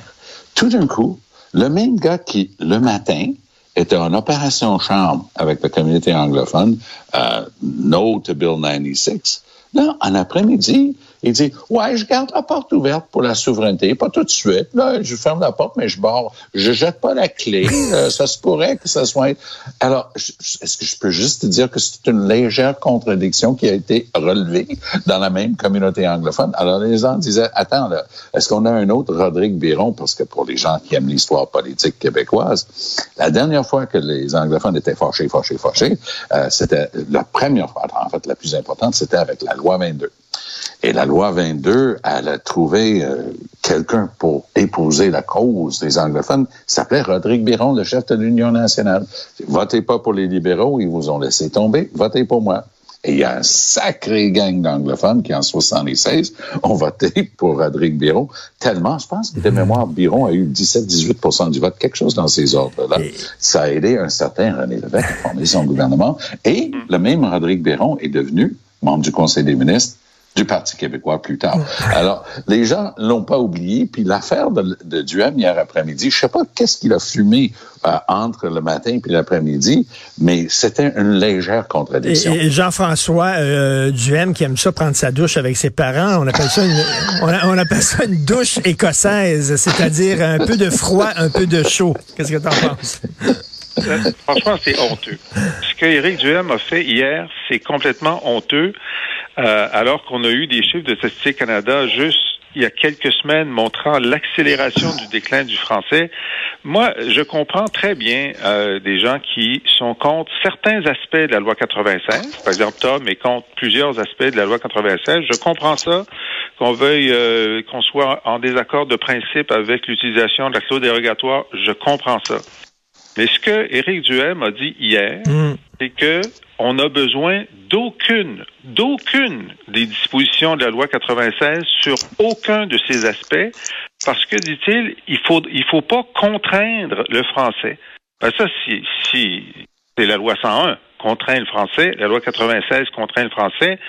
Tout 0.54 0.70
d'un 0.70 0.88
coup, 0.88 1.20
le 1.54 1.70
même 1.70 2.00
gars 2.00 2.18
qui, 2.18 2.52
le 2.60 2.80
matin, 2.80 3.32
était 3.76 3.98
en 3.98 4.14
opération 4.14 4.78
chambre 4.80 5.30
avec 5.36 5.62
la 5.64 5.70
communauté 5.70 6.14
anglophone, 6.14 6.78
euh, 7.16 7.46
No 7.62 8.20
to 8.20 8.34
Bill 8.36 8.58
96, 8.62 9.44
là, 9.74 9.96
en 10.02 10.16
après-midi, 10.16 10.96
il 11.24 11.34
dit, 11.34 11.54
ouais, 11.70 11.98
je 11.98 12.06
garde 12.06 12.32
la 12.34 12.42
porte 12.42 12.74
ouverte 12.74 13.06
pour 13.12 13.22
la 13.22 13.36
souveraineté, 13.36 13.94
pas 13.96 14.10
tout 14.10 14.24
de 14.24 14.30
suite. 14.30 14.70
Là, 14.74 15.02
je 15.02 15.16
ferme 15.16 15.40
la 15.40 15.52
porte, 15.52 15.76
mais 15.78 15.88
je 15.88 16.00
barre. 16.00 16.32
Je 16.54 16.72
jette 16.72 17.00
pas 17.00 17.14
la 17.14 17.28
clé. 17.28 17.68
Euh, 17.92 18.10
ça 18.10 18.26
se 18.26 18.38
pourrait 18.38 18.78
que 18.78 18.88
ça 18.88 19.06
soit. 19.06 19.36
Alors, 19.80 20.12
est-ce 20.16 20.78
que 20.78 20.86
je 20.86 20.98
peux 20.98 21.10
juste 21.10 21.42
te 21.42 21.48
dire 21.48 21.70
que 21.70 21.80
c'est 21.80 22.08
une 22.08 22.26
légère 22.28 22.80
contradiction 22.80 23.54
qui 23.54 23.68
a 23.68 23.74
été 23.74 24.08
relevée 24.16 24.68
dans 25.08 25.18
la 25.18 25.30
même 25.30 25.58
communauté 25.58 26.08
anglophone? 26.08 26.52
Alors, 26.54 26.80
les 26.80 27.00
gens 27.00 27.18
disaient, 27.18 27.50
attends, 27.54 27.90
là, 27.90 28.06
est-ce 28.34 28.48
qu'on 28.48 28.66
a 28.66 28.72
un 28.72 28.90
autre 28.90 29.14
Rodrigue 29.14 29.56
Biron? 29.56 29.92
Parce 29.92 30.16
que 30.16 30.24
pour 30.24 30.46
les 30.46 30.56
gens 30.56 30.80
qui 30.80 30.96
aiment 30.96 31.10
l'histoire 31.10 31.50
politique 31.50 32.00
québécoise, 32.00 32.68
la 33.18 33.30
dernière 33.30 33.66
fois 33.66 33.88
que 33.88 33.98
les 33.98 34.36
anglophones 34.36 34.78
étaient 34.78 34.96
fâchés, 34.96 35.28
fâchés, 35.28 35.58
fâchés, 35.58 35.98
euh, 36.34 36.48
c'était 36.50 36.90
la 37.10 37.24
première 37.24 37.70
fois, 37.70 37.88
en 37.94 38.10
fait, 38.10 38.26
la 38.26 38.36
plus 38.36 38.56
importante, 38.56 38.96
c'était 38.96 39.18
avec 39.18 39.42
la 39.42 39.56
loi 39.56 39.78
22. 39.78 40.12
Et 40.84 40.94
la 40.94 41.06
loi 41.06 41.32
22, 41.32 41.98
elle 42.04 42.28
a 42.28 42.40
trouvé 42.40 43.04
euh, 43.04 43.34
quelqu'un 43.62 44.10
pour 44.18 44.46
épouser 44.56 45.12
la 45.12 45.22
cause 45.22 45.80
des 45.80 46.00
anglophones. 46.00 46.48
Il 46.50 46.72
s'appelait 46.72 47.04
Rodrigue 47.04 47.44
Biron, 47.44 47.74
le 47.74 47.84
chef 47.84 48.08
de 48.08 48.16
l'Union 48.16 48.52
nationale. 48.52 49.06
Votez 49.48 49.84
pas 49.84 50.00
pour 50.00 50.14
les 50.14 50.28
libéraux, 50.28 50.80
ils 50.80 50.88
vous 50.88 51.10
ont 51.10 51.20
laissé 51.20 51.52
tomber. 51.52 51.92
Votez 51.94 52.26
pour 52.26 52.42
moi. 52.42 52.66
Et 53.04 53.14
il 53.14 53.18
y 53.18 53.24
a 53.24 53.38
un 53.38 53.44
sacré 53.44 54.32
gang 54.32 54.62
d'anglophones 54.62 55.24
qui, 55.24 55.34
en 55.34 55.42
76, 55.42 56.34
ont 56.64 56.76
voté 56.76 57.24
pour 57.38 57.58
Rodrigue 57.58 57.98
Biron. 57.98 58.28
Tellement, 58.60 58.98
je 58.98 59.08
pense 59.08 59.32
que 59.32 59.40
de 59.40 59.50
mémoire, 59.50 59.88
Biron 59.88 60.26
a 60.26 60.32
eu 60.32 60.46
17-18% 60.46 61.52
du 61.52 61.60
vote, 61.60 61.76
quelque 61.80 61.96
chose 61.96 62.14
dans 62.14 62.28
ces 62.28 62.54
ordres-là. 62.56 62.98
Ça 63.40 63.64
a 63.64 63.70
aidé 63.70 63.98
un 63.98 64.10
certain 64.10 64.56
René 64.56 64.76
Lévesque 64.76 65.10
à 65.10 65.30
former 65.30 65.46
son 65.46 65.64
gouvernement. 65.64 66.18
Et 66.46 66.72
le 66.90 66.98
même 66.98 67.24
Rodrigue 67.26 67.64
Biron 67.64 67.98
est 68.00 68.10
devenu 68.10 68.56
membre 68.84 69.04
du 69.04 69.12
Conseil 69.12 69.44
des 69.44 69.56
ministres 69.56 69.98
du 70.36 70.46
Parti 70.46 70.78
québécois 70.78 71.22
plus 71.22 71.38
tard. 71.38 71.58
Alors, 71.94 72.26
les 72.48 72.66
gens 72.66 72.94
l'ont 72.98 73.24
pas 73.24 73.38
oublié, 73.38 73.86
puis 73.86 74.04
l'affaire 74.04 74.52
de, 74.52 74.78
de 74.84 75.02
Duhem 75.02 75.38
hier 75.38 75.58
après-midi, 75.58 76.10
je 76.10 76.18
sais 76.18 76.30
pas 76.30 76.42
qu'est-ce 76.56 76.78
qu'il 76.78 76.94
a 76.94 77.00
fumé 77.00 77.52
euh, 77.86 77.98
entre 78.08 78.48
le 78.48 78.62
matin 78.62 79.00
puis 79.02 79.12
l'après-midi, 79.12 79.88
mais 80.20 80.46
c'était 80.50 80.94
une 80.96 81.14
légère 81.14 81.68
contradiction. 81.68 82.32
Et, 82.34 82.52
Jean-François 82.52 83.34
euh, 83.40 83.90
Duhem 83.90 84.36
qui 84.36 84.44
aime 84.44 84.56
ça 84.56 84.72
prendre 84.72 84.96
sa 84.96 85.12
douche 85.12 85.36
avec 85.36 85.58
ses 85.58 85.72
parents, 85.72 86.24
on 86.24 86.28
appelle 86.28 86.50
ça 86.50 86.64
une, 86.64 86.86
on, 87.24 87.58
appelle 87.58 87.82
ça 87.82 88.06
une 88.06 88.24
douche 88.24 88.60
écossaise, 88.66 89.56
c'est-à-dire 89.56 90.22
un 90.22 90.46
peu 90.46 90.58
de 90.58 90.70
froid, 90.70 91.10
un 91.16 91.30
peu 91.30 91.48
de 91.48 91.64
chaud. 91.64 91.96
Qu'est-ce 92.16 92.32
que 92.32 92.38
tu 92.38 92.48
en 92.48 92.70
penses? 92.70 93.02
Franchement, 94.28 94.58
c'est 94.64 94.78
honteux. 94.80 95.18
Ce 95.34 95.80
que 95.80 95.86
Éric 95.88 96.18
Duhem 96.18 96.52
a 96.52 96.60
fait 96.60 96.84
hier, 96.84 97.28
c'est 97.50 97.60
complètement 97.60 98.22
honteux, 98.30 98.74
euh, 99.42 99.68
alors 99.72 100.04
qu'on 100.06 100.24
a 100.24 100.30
eu 100.30 100.48
des 100.48 100.64
chiffres 100.64 100.88
de 100.88 100.96
Statistique 100.96 101.38
Canada 101.38 101.88
juste 101.88 102.20
il 102.56 102.62
y 102.62 102.66
a 102.66 102.70
quelques 102.70 103.12
semaines 103.14 103.50
montrant 103.50 103.98
l'accélération 104.00 104.90
du 104.96 105.08
déclin 105.08 105.44
du 105.44 105.56
français. 105.56 106.12
Moi, 106.64 106.94
je 106.98 107.22
comprends 107.22 107.66
très 107.66 107.96
bien 107.96 108.34
euh, 108.44 108.80
des 108.80 109.00
gens 109.00 109.20
qui 109.20 109.64
sont 109.78 109.94
contre 109.96 110.32
certains 110.44 110.86
aspects 110.86 111.16
de 111.16 111.32
la 111.32 111.40
loi 111.40 111.56
96. 111.56 112.38
Par 112.44 112.54
exemple, 112.54 112.78
Tom 112.80 113.08
est 113.08 113.16
contre 113.16 113.48
plusieurs 113.56 113.98
aspects 114.00 114.32
de 114.32 114.36
la 114.36 114.46
loi 114.46 114.60
96. 114.60 115.26
Je 115.32 115.40
comprends 115.40 115.78
ça, 115.78 116.04
qu'on 116.60 116.74
veuille 116.74 117.12
euh, 117.12 117.62
qu'on 117.72 117.82
soit 117.82 118.22
en 118.26 118.40
désaccord 118.40 118.86
de 118.86 118.96
principe 118.96 119.52
avec 119.52 119.88
l'utilisation 119.88 120.50
de 120.50 120.56
la 120.56 120.62
clause 120.62 120.82
dérogatoire. 120.82 121.46
Je 121.54 121.72
comprends 121.72 122.20
ça. 122.26 122.38
Mais 123.18 123.28
ce 123.28 123.40
que 123.40 123.74
Éric 123.74 124.04
Duhem 124.04 124.44
a 124.44 124.52
dit 124.52 124.76
hier, 124.80 125.22
Mm. 125.26 125.56
C'est 125.82 125.90
que 125.90 126.22
on 126.60 126.78
a 126.78 126.90
besoin 126.90 127.46
d'aucune, 127.70 128.46
d'aucune 128.64 129.56
des 129.68 129.88
dispositions 129.88 130.56
de 130.56 130.64
la 130.64 130.70
loi 130.70 130.88
96 130.88 131.64
sur 131.82 131.96
aucun 132.20 132.68
de 132.68 132.78
ces 132.88 133.06
aspects, 133.06 133.52
parce 134.06 134.26
que, 134.28 134.36
dit-il, 134.36 134.96
il 135.08 135.18
faut, 135.26 135.42
il 135.52 135.64
faut 135.66 135.82
pas 135.82 136.04
contraindre 136.14 137.04
le 137.10 137.24
français. 137.24 137.80
Ben 138.22 138.30
ça, 138.38 138.46
si, 138.64 138.84
si 139.10 139.44
c'est 139.98 140.06
la 140.06 140.18
loi 140.18 140.36
101 140.40 140.78
contraint 141.00 141.40
le 141.40 141.48
français, 141.48 141.96
la 141.98 142.08
loi 142.08 142.22
96 142.22 142.90
contraint 142.96 143.24
le 143.24 143.32
français, 143.32 143.80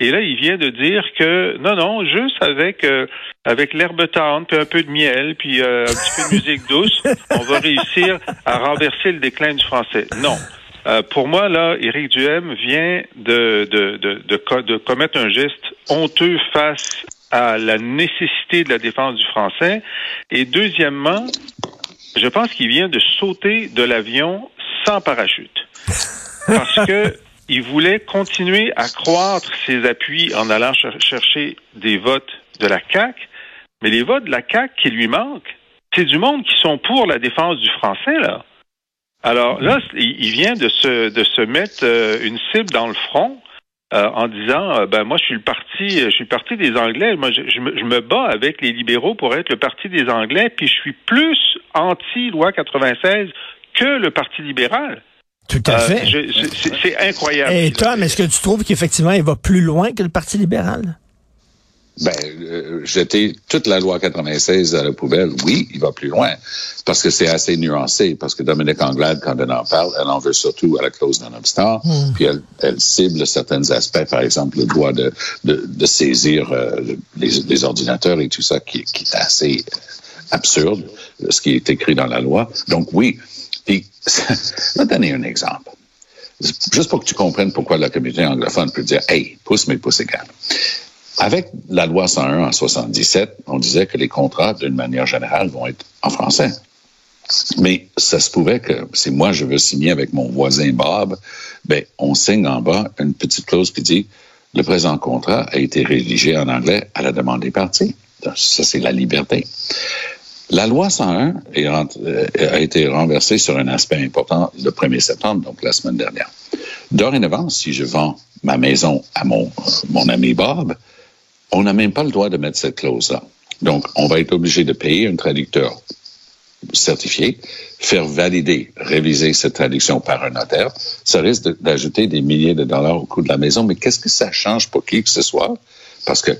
et 0.00 0.10
là 0.10 0.20
il 0.20 0.36
vient 0.36 0.56
de 0.56 0.70
dire 0.70 1.04
que 1.18 1.58
non 1.58 1.76
non, 1.76 2.04
juste 2.06 2.42
avec 2.42 2.82
euh, 2.84 3.06
avec 3.44 3.74
l'herbe 3.74 4.10
tendre 4.10 4.46
puis 4.46 4.56
un 4.56 4.64
peu 4.64 4.82
de 4.82 4.90
miel 4.90 5.36
puis 5.36 5.60
euh, 5.60 5.82
un 5.82 5.84
petit 5.84 6.10
peu 6.16 6.30
de 6.30 6.34
musique 6.34 6.66
douce, 6.68 7.02
on 7.30 7.42
va 7.44 7.58
réussir 7.58 8.18
à 8.46 8.56
renverser 8.56 9.12
le 9.12 9.18
déclin 9.18 9.52
du 9.52 9.62
français. 9.62 10.06
Non. 10.22 10.36
Euh, 10.86 11.02
pour 11.02 11.28
moi, 11.28 11.48
là, 11.48 11.76
Éric 11.80 12.08
Duhem 12.10 12.54
vient 12.54 13.02
de, 13.16 13.68
de, 13.70 13.96
de, 13.98 14.14
de, 14.26 14.36
co- 14.36 14.62
de 14.62 14.76
commettre 14.78 15.18
un 15.18 15.30
geste 15.30 15.64
honteux 15.88 16.38
face 16.52 17.04
à 17.30 17.56
la 17.56 17.78
nécessité 17.78 18.64
de 18.64 18.68
la 18.70 18.78
défense 18.78 19.16
du 19.16 19.24
français. 19.26 19.82
Et 20.30 20.44
deuxièmement, 20.44 21.24
je 22.16 22.26
pense 22.26 22.52
qu'il 22.52 22.68
vient 22.68 22.88
de 22.88 22.98
sauter 23.18 23.68
de 23.68 23.82
l'avion 23.84 24.50
sans 24.84 25.00
parachute. 25.00 25.66
Parce 26.46 26.86
que 26.86 27.14
il 27.48 27.62
voulait 27.62 28.00
continuer 28.00 28.72
à 28.76 28.88
croître 28.88 29.50
ses 29.66 29.86
appuis 29.88 30.34
en 30.34 30.50
allant 30.50 30.72
cher- 30.72 31.00
chercher 31.00 31.56
des 31.74 31.96
votes 31.98 32.30
de 32.60 32.66
la 32.66 32.80
CAQ, 32.92 33.28
mais 33.82 33.90
les 33.90 34.02
votes 34.02 34.24
de 34.24 34.30
la 34.30 34.42
CAQ 34.48 34.74
qui 34.82 34.90
lui 34.90 35.06
manquent, 35.06 35.56
c'est 35.94 36.04
du 36.04 36.18
monde 36.18 36.44
qui 36.44 36.58
sont 36.60 36.78
pour 36.78 37.06
la 37.06 37.18
défense 37.18 37.58
du 37.58 37.68
français, 37.70 38.18
là. 38.20 38.44
Alors 39.22 39.60
là, 39.60 39.78
il 39.94 40.30
vient 40.32 40.54
de 40.54 40.68
se, 40.68 41.08
de 41.10 41.24
se 41.24 41.42
mettre 41.42 41.84
euh, 41.84 42.18
une 42.24 42.38
cible 42.52 42.70
dans 42.70 42.88
le 42.88 42.94
front 42.94 43.38
euh, 43.94 44.06
en 44.14 44.26
disant 44.26 44.80
euh, 44.80 44.86
ben 44.86 45.04
moi 45.04 45.16
je 45.20 45.24
suis 45.26 45.34
le 45.34 45.40
parti 45.42 45.88
je 46.00 46.10
suis 46.10 46.24
le 46.24 46.28
parti 46.28 46.56
des 46.56 46.76
Anglais 46.76 47.14
moi 47.16 47.30
je, 47.30 47.42
je 47.48 47.60
me, 47.60 47.76
je 47.78 47.84
me 47.84 48.00
bats 48.00 48.28
avec 48.32 48.60
les 48.62 48.72
libéraux 48.72 49.14
pour 49.14 49.34
être 49.34 49.50
le 49.50 49.56
parti 49.56 49.88
des 49.88 50.08
Anglais 50.08 50.48
puis 50.56 50.66
je 50.66 50.72
suis 50.72 50.94
plus 51.06 51.38
anti 51.74 52.30
loi 52.30 52.52
96 52.52 53.28
que 53.74 53.84
le 53.84 54.10
parti 54.10 54.42
libéral. 54.42 55.02
Tout 55.48 55.62
à 55.66 55.74
Euh, 55.74 55.78
fait. 55.78 56.06
c'est- 56.82 56.96
incroyable. 57.08 57.52
Et 57.52 57.70
Tom, 57.72 58.02
est-ce 58.02 58.16
que 58.16 58.22
tu 58.22 58.40
trouves 58.42 58.64
qu'effectivement, 58.64 59.10
il 59.12 59.22
va 59.22 59.34
plus 59.36 59.60
loin 59.60 59.92
que 59.92 60.02
le 60.02 60.08
Parti 60.08 60.38
libéral? 60.38 60.82
Ben, 62.00 62.14
euh, 62.24 62.80
jeter 62.84 63.36
toute 63.48 63.66
la 63.66 63.78
loi 63.78 64.00
96 64.00 64.74
à 64.74 64.82
la 64.82 64.92
poubelle, 64.92 65.30
oui, 65.44 65.68
il 65.74 65.78
va 65.78 65.92
plus 65.92 66.08
loin, 66.08 66.30
parce 66.86 67.02
que 67.02 67.10
c'est 67.10 67.28
assez 67.28 67.56
nuancé, 67.58 68.14
parce 68.14 68.34
que 68.34 68.42
Dominique 68.42 68.80
Anglade, 68.80 69.20
quand 69.22 69.38
elle 69.38 69.52
en 69.52 69.64
parle, 69.64 69.92
elle 70.00 70.08
en 70.08 70.18
veut 70.18 70.32
surtout 70.32 70.78
à 70.78 70.82
la 70.82 70.90
clause 70.90 71.20
non-obstant, 71.20 71.82
puis 72.14 72.24
elle, 72.24 72.42
elle 72.60 72.80
cible 72.80 73.26
certains 73.26 73.70
aspects, 73.70 74.04
par 74.08 74.20
exemple 74.20 74.58
le 74.58 74.64
droit 74.64 74.92
de, 74.92 75.12
de, 75.44 75.64
de 75.66 75.86
saisir 75.86 76.50
euh, 76.50 76.80
les, 77.18 77.28
les 77.28 77.64
ordinateurs 77.64 78.18
et 78.20 78.28
tout 78.28 78.42
ça, 78.42 78.58
qui, 78.58 78.84
qui 78.84 79.04
est 79.04 79.14
assez 79.14 79.62
absurde, 80.30 80.84
ce 81.28 81.42
qui 81.42 81.56
est 81.56 81.68
écrit 81.68 81.94
dans 81.94 82.06
la 82.06 82.20
loi. 82.20 82.50
Donc 82.68 82.88
oui, 82.94 83.18
puis, 83.64 83.86
je 84.06 84.78
vais 84.78 84.86
te 84.86 84.94
donner 84.94 85.12
un 85.12 85.22
exemple. 85.22 85.70
Juste 86.72 86.90
pour 86.90 87.00
que 87.00 87.04
tu 87.04 87.14
comprennes 87.14 87.52
pourquoi 87.52 87.78
la 87.78 87.88
communauté 87.88 88.24
anglophone 88.24 88.70
peut 88.72 88.82
dire, 88.82 89.00
hey, 89.08 89.38
pouce 89.44 89.68
mes 89.68 89.76
pouces 89.78 90.00
égales. 90.00 90.26
Avec 91.22 91.46
la 91.68 91.86
loi 91.86 92.08
101 92.08 92.48
en 92.48 92.52
77, 92.52 93.36
on 93.46 93.60
disait 93.60 93.86
que 93.86 93.96
les 93.96 94.08
contrats, 94.08 94.54
d'une 94.54 94.74
manière 94.74 95.06
générale, 95.06 95.48
vont 95.50 95.68
être 95.68 95.84
en 96.02 96.10
français. 96.10 96.50
Mais 97.58 97.86
ça 97.96 98.18
se 98.18 98.28
pouvait 98.28 98.58
que 98.58 98.88
si 98.92 99.12
moi 99.12 99.30
je 99.32 99.44
veux 99.44 99.58
signer 99.58 99.92
avec 99.92 100.12
mon 100.12 100.28
voisin 100.28 100.72
Bob, 100.72 101.16
ben 101.64 101.84
on 101.98 102.14
signe 102.14 102.48
en 102.48 102.60
bas 102.60 102.90
une 102.98 103.14
petite 103.14 103.46
clause 103.46 103.70
qui 103.70 103.82
dit 103.82 104.06
le 104.54 104.64
présent 104.64 104.98
contrat 104.98 105.42
a 105.52 105.58
été 105.58 105.84
rédigé 105.84 106.36
en 106.36 106.48
anglais 106.48 106.90
à 106.94 107.02
la 107.02 107.12
demande 107.12 107.40
des 107.42 107.52
parties. 107.52 107.94
Ça 108.34 108.64
c'est 108.64 108.80
la 108.80 108.90
liberté. 108.90 109.46
La 110.50 110.66
loi 110.66 110.90
101 110.90 111.34
est 111.54 111.68
rent- 111.68 111.86
euh, 112.04 112.26
a 112.36 112.58
été 112.58 112.88
renversée 112.88 113.38
sur 113.38 113.56
un 113.56 113.68
aspect 113.68 114.02
important 114.02 114.52
le 114.60 114.70
1er 114.72 115.00
septembre, 115.00 115.42
donc 115.44 115.62
la 115.62 115.72
semaine 115.72 115.96
dernière. 115.96 116.28
Dorénavant, 116.90 117.48
si 117.48 117.72
je 117.72 117.84
vends 117.84 118.16
ma 118.42 118.58
maison 118.58 119.02
à 119.14 119.24
mon, 119.24 119.50
mon 119.90 120.08
ami 120.08 120.34
Bob, 120.34 120.74
on 121.52 121.62
n'a 121.62 121.72
même 121.72 121.92
pas 121.92 122.02
le 122.02 122.10
droit 122.10 122.28
de 122.28 122.36
mettre 122.36 122.58
cette 122.58 122.76
clause-là. 122.76 123.22
Donc, 123.60 123.86
on 123.94 124.06
va 124.06 124.18
être 124.18 124.32
obligé 124.32 124.64
de 124.64 124.72
payer 124.72 125.06
un 125.06 125.16
traducteur 125.16 125.80
certifié, 126.72 127.38
faire 127.78 128.06
valider, 128.06 128.72
réviser 128.76 129.32
cette 129.32 129.54
traduction 129.54 130.00
par 130.00 130.24
un 130.24 130.30
notaire. 130.30 130.72
Ça 131.04 131.20
risque 131.20 131.60
d'ajouter 131.60 132.06
des 132.06 132.22
milliers 132.22 132.54
de 132.54 132.64
dollars 132.64 133.02
au 133.02 133.06
coût 133.06 133.22
de 133.22 133.28
la 133.28 133.36
maison, 133.36 133.64
mais 133.64 133.74
qu'est-ce 133.74 133.98
que 133.98 134.08
ça 134.08 134.30
change 134.32 134.68
pour 134.68 134.84
qui 134.84 135.02
que 135.02 135.10
ce 135.10 135.22
soit? 135.22 135.54
Parce 136.06 136.22
que 136.22 136.32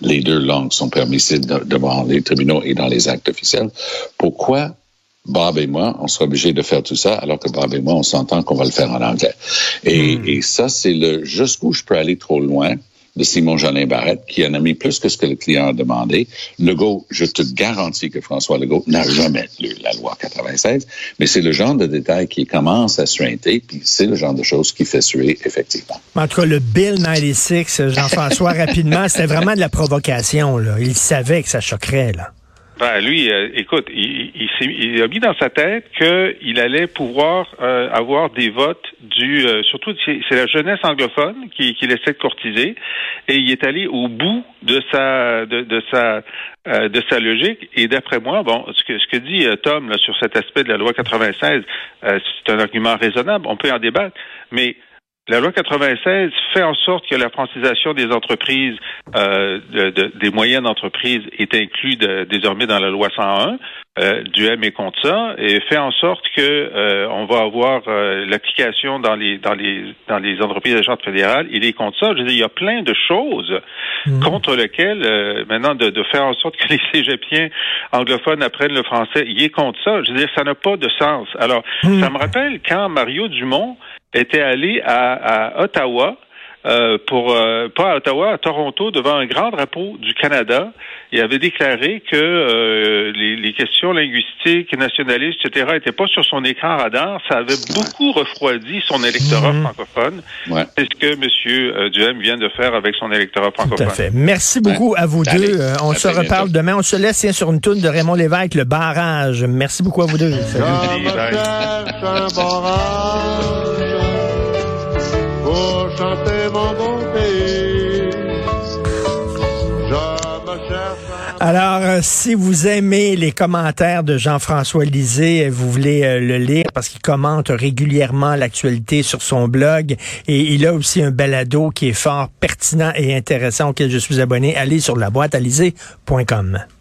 les 0.00 0.20
deux 0.20 0.38
langues 0.38 0.72
sont 0.72 0.88
permissibles 0.88 1.46
de- 1.46 1.64
devant 1.64 2.04
les 2.04 2.22
tribunaux 2.22 2.62
et 2.62 2.74
dans 2.74 2.86
les 2.86 3.08
actes 3.08 3.28
officiels. 3.28 3.70
Pourquoi 4.18 4.76
Bob 5.24 5.58
et 5.58 5.66
moi, 5.66 5.96
on 6.00 6.08
sera 6.08 6.24
obligés 6.24 6.52
de 6.52 6.62
faire 6.62 6.82
tout 6.82 6.96
ça, 6.96 7.14
alors 7.14 7.38
que 7.38 7.48
Bob 7.48 7.72
et 7.74 7.80
moi, 7.80 7.94
on 7.94 8.02
s'entend 8.02 8.42
qu'on 8.42 8.56
va 8.56 8.64
le 8.64 8.70
faire 8.70 8.90
en 8.90 9.00
anglais? 9.00 9.34
Et, 9.84 10.36
et 10.36 10.42
ça, 10.42 10.68
c'est 10.68 10.92
le 10.92 11.24
jusqu'où 11.24 11.72
je 11.72 11.82
peux 11.84 11.96
aller 11.96 12.16
trop 12.16 12.40
loin 12.40 12.74
de 13.16 13.24
Simon 13.24 13.58
Jolin 13.58 13.86
Barrette, 13.86 14.24
qui 14.26 14.46
en 14.46 14.54
a 14.54 14.58
mis 14.58 14.74
plus 14.74 14.98
que 14.98 15.08
ce 15.08 15.18
que 15.18 15.26
le 15.26 15.36
client 15.36 15.68
a 15.68 15.72
demandé. 15.72 16.26
Legault, 16.58 17.06
je 17.10 17.24
te 17.24 17.42
garantis 17.42 18.10
que 18.10 18.20
François 18.20 18.58
Legault 18.58 18.84
n'a 18.86 19.02
jamais 19.08 19.48
lu 19.60 19.74
la 19.82 19.92
loi 19.92 20.16
96, 20.20 20.86
mais 21.18 21.26
c'est 21.26 21.42
le 21.42 21.52
genre 21.52 21.74
de 21.74 21.86
détail 21.86 22.28
qui 22.28 22.46
commence 22.46 22.98
à 22.98 23.06
suinter, 23.06 23.62
puis 23.66 23.82
c'est 23.84 24.06
le 24.06 24.16
genre 24.16 24.34
de 24.34 24.42
choses 24.42 24.72
qui 24.72 24.84
fait 24.84 25.02
suer, 25.02 25.38
effectivement. 25.44 26.00
En 26.14 26.26
tout 26.26 26.40
cas, 26.40 26.46
le 26.46 26.58
Bill 26.58 26.96
96, 26.96 27.88
Jean-François, 27.88 28.52
rapidement, 28.66 29.08
c'était 29.08 29.26
vraiment 29.26 29.54
de 29.54 29.60
la 29.60 29.68
provocation. 29.68 30.58
Là. 30.58 30.76
Il 30.80 30.94
savait 30.94 31.42
que 31.42 31.48
ça 31.48 31.60
choquerait. 31.60 32.12
Là. 32.12 32.32
Ben, 32.78 33.00
lui, 33.00 33.30
euh, 33.30 33.48
écoute, 33.54 33.86
il, 33.92 34.32
il, 34.34 34.70
il 34.70 35.02
a 35.02 35.06
mis 35.06 35.20
dans 35.20 35.34
sa 35.34 35.50
tête 35.50 35.84
qu'il 35.96 36.58
allait 36.58 36.86
pouvoir 36.86 37.46
euh, 37.60 37.90
avoir 37.92 38.30
des 38.30 38.48
votes 38.50 38.86
du... 39.00 39.46
euh, 39.46 39.62
surtout, 39.64 39.94
c'est 40.04 40.20
c'est 40.28 40.36
la 40.36 40.46
jeunesse 40.46 40.80
anglophone 40.82 41.48
qui, 41.54 41.74
qui 41.74 41.84
essaie 41.84 42.12
de 42.12 42.18
courtiser, 42.18 42.74
et 43.28 43.36
il 43.36 43.50
est 43.50 43.64
allé 43.64 43.86
au 43.86 44.08
bout 44.08 44.42
de 44.62 44.82
sa 44.90 45.44
de, 45.46 45.62
de 45.62 45.82
sa 45.90 46.22
euh, 46.66 46.88
de 46.88 47.02
sa 47.10 47.20
logique. 47.20 47.68
Et 47.74 47.88
d'après 47.88 48.20
moi, 48.20 48.42
bon, 48.42 48.64
ce 48.74 48.84
que 48.84 48.98
ce 48.98 49.06
que 49.06 49.18
dit 49.18 49.46
euh, 49.46 49.56
Tom 49.56 49.90
là, 49.90 49.98
sur 49.98 50.16
cet 50.18 50.36
aspect 50.36 50.64
de 50.64 50.70
la 50.70 50.78
loi 50.78 50.92
96, 50.94 51.62
euh, 52.04 52.18
c'est 52.46 52.52
un 52.52 52.58
argument 52.58 52.96
raisonnable. 52.96 53.46
On 53.48 53.56
peut 53.56 53.70
en 53.70 53.78
débattre, 53.78 54.16
mais 54.50 54.76
la 55.28 55.40
loi 55.40 55.52
96 55.52 56.30
fait 56.52 56.62
en 56.62 56.74
sorte 56.74 57.06
que 57.08 57.14
la 57.14 57.30
francisation 57.30 57.94
des 57.94 58.06
entreprises, 58.06 58.76
euh, 59.14 59.60
de- 59.70 59.90
de- 59.90 60.12
des 60.18 60.30
moyennes 60.30 60.66
entreprises, 60.66 61.22
est 61.38 61.54
inclue 61.54 61.96
désormais 62.28 62.66
dans 62.66 62.80
la 62.80 62.90
loi 62.90 63.08
101. 63.14 63.58
Euh, 63.98 64.22
Duhem 64.22 64.64
est 64.64 64.72
contre 64.72 64.98
ça 65.02 65.34
et 65.36 65.60
fait 65.68 65.76
en 65.76 65.90
sorte 65.90 66.24
que 66.34 66.40
euh, 66.40 67.08
on 67.10 67.26
va 67.26 67.40
avoir 67.40 67.82
euh, 67.88 68.24
l'application 68.24 68.98
dans 69.00 69.16
les 69.16 69.36
dans 69.36 69.52
les 69.52 69.94
dans 70.08 70.18
les 70.18 70.40
entreprises 70.40 70.76
agentes 70.76 71.04
fédérales. 71.04 71.46
Il 71.50 71.62
est 71.62 71.74
contre 71.74 71.98
ça. 71.98 72.14
Je 72.14 72.20
veux 72.20 72.24
dire, 72.24 72.32
il 72.32 72.40
y 72.40 72.42
a 72.42 72.48
plein 72.48 72.80
de 72.80 72.94
choses 73.06 73.60
contre 74.22 74.56
lesquelles 74.56 75.02
euh, 75.04 75.44
maintenant 75.46 75.74
de, 75.74 75.90
de 75.90 76.02
faire 76.04 76.24
en 76.24 76.32
sorte 76.34 76.56
que 76.56 76.68
les 76.70 76.80
cégepiens 76.90 77.50
anglophones 77.92 78.42
apprennent 78.42 78.72
le 78.74 78.82
français. 78.82 79.24
Il 79.26 79.42
est 79.42 79.50
contre 79.50 79.78
ça. 79.84 80.02
Je 80.02 80.12
veux 80.12 80.16
dire, 80.16 80.30
ça 80.34 80.42
n'a 80.42 80.54
pas 80.54 80.78
de 80.78 80.88
sens. 80.98 81.28
Alors, 81.38 81.62
ça 81.82 82.08
me 82.08 82.18
rappelle 82.18 82.60
quand 82.66 82.88
Mario 82.88 83.28
Dumont 83.28 83.76
était 84.14 84.40
allé 84.40 84.80
à, 84.86 85.58
à 85.58 85.64
Ottawa. 85.64 86.16
Euh, 86.64 86.98
pour 87.08 87.32
euh, 87.34 87.68
pas 87.74 87.92
à 87.92 87.96
Ottawa, 87.96 88.32
à 88.32 88.38
Toronto, 88.38 88.90
devant 88.90 89.16
un 89.16 89.26
grand 89.26 89.50
drapeau 89.50 89.96
du 90.00 90.14
Canada, 90.14 90.72
il 91.10 91.20
avait 91.20 91.38
déclaré 91.38 92.02
que 92.10 92.16
euh, 92.16 93.12
les, 93.14 93.36
les 93.36 93.52
questions 93.52 93.92
linguistiques, 93.92 94.76
nationalistes, 94.78 95.44
etc., 95.44 95.66
n'étaient 95.72 95.92
pas 95.92 96.06
sur 96.06 96.24
son 96.24 96.44
écran 96.44 96.76
radar. 96.76 97.20
Ça 97.28 97.38
avait 97.38 97.56
beaucoup 97.74 98.12
refroidi 98.12 98.80
son 98.86 99.02
électorat 99.04 99.52
francophone. 99.62 100.22
Ouais. 100.48 100.64
C'est 100.78 100.84
ce 100.84 100.98
que 100.98 101.12
M. 101.14 101.22
euh, 101.46 101.88
Duhem 101.90 102.18
vient 102.20 102.36
de 102.38 102.48
faire 102.50 102.74
avec 102.74 102.94
son 102.94 103.10
électorat 103.12 103.48
Tout 103.50 103.62
francophone. 103.62 103.86
à 103.88 103.90
fait. 103.90 104.10
Merci 104.12 104.60
beaucoup 104.60 104.94
à 104.96 105.06
vous 105.06 105.22
Allez, 105.26 105.48
deux. 105.48 105.60
Euh, 105.60 105.74
on 105.82 105.90
à 105.90 105.94
se 105.96 106.08
reparle 106.08 106.48
bientôt. 106.48 106.58
demain. 106.60 106.76
On 106.78 106.82
se 106.82 106.96
laisse 106.96 107.18
tiens, 107.18 107.32
sur 107.32 107.50
une 107.52 107.60
toune 107.60 107.80
de 107.80 107.88
Raymond 107.88 108.14
Lévesque, 108.14 108.54
le 108.54 108.64
barrage. 108.64 109.44
Merci 109.44 109.82
beaucoup 109.82 110.02
à 110.02 110.06
vous 110.06 110.16
deux. 110.18 110.30
Salut. 110.30 110.64
Bye. 111.14 111.36
Alors, 121.44 121.82
euh, 121.82 121.98
si 122.02 122.36
vous 122.36 122.68
aimez 122.68 123.16
les 123.16 123.32
commentaires 123.32 124.04
de 124.04 124.16
Jean-François 124.16 124.84
Lisée, 124.84 125.48
vous 125.48 125.72
voulez 125.72 126.04
euh, 126.04 126.20
le 126.20 126.38
lire 126.38 126.66
parce 126.72 126.88
qu'il 126.88 127.02
commente 127.02 127.48
régulièrement 127.48 128.36
l'actualité 128.36 129.02
sur 129.02 129.22
son 129.22 129.48
blog 129.48 129.96
et 130.28 130.40
il 130.54 130.64
a 130.64 130.72
aussi 130.72 131.02
un 131.02 131.10
balado 131.10 131.70
qui 131.70 131.88
est 131.88 131.94
fort 131.94 132.28
pertinent 132.38 132.92
et 132.94 133.16
intéressant 133.16 133.70
auquel 133.70 133.90
je 133.90 133.98
suis 133.98 134.20
abonné. 134.20 134.56
Allez 134.56 134.78
sur 134.78 134.96
la 134.96 135.10
boîte 135.10 135.34
à 135.34 135.40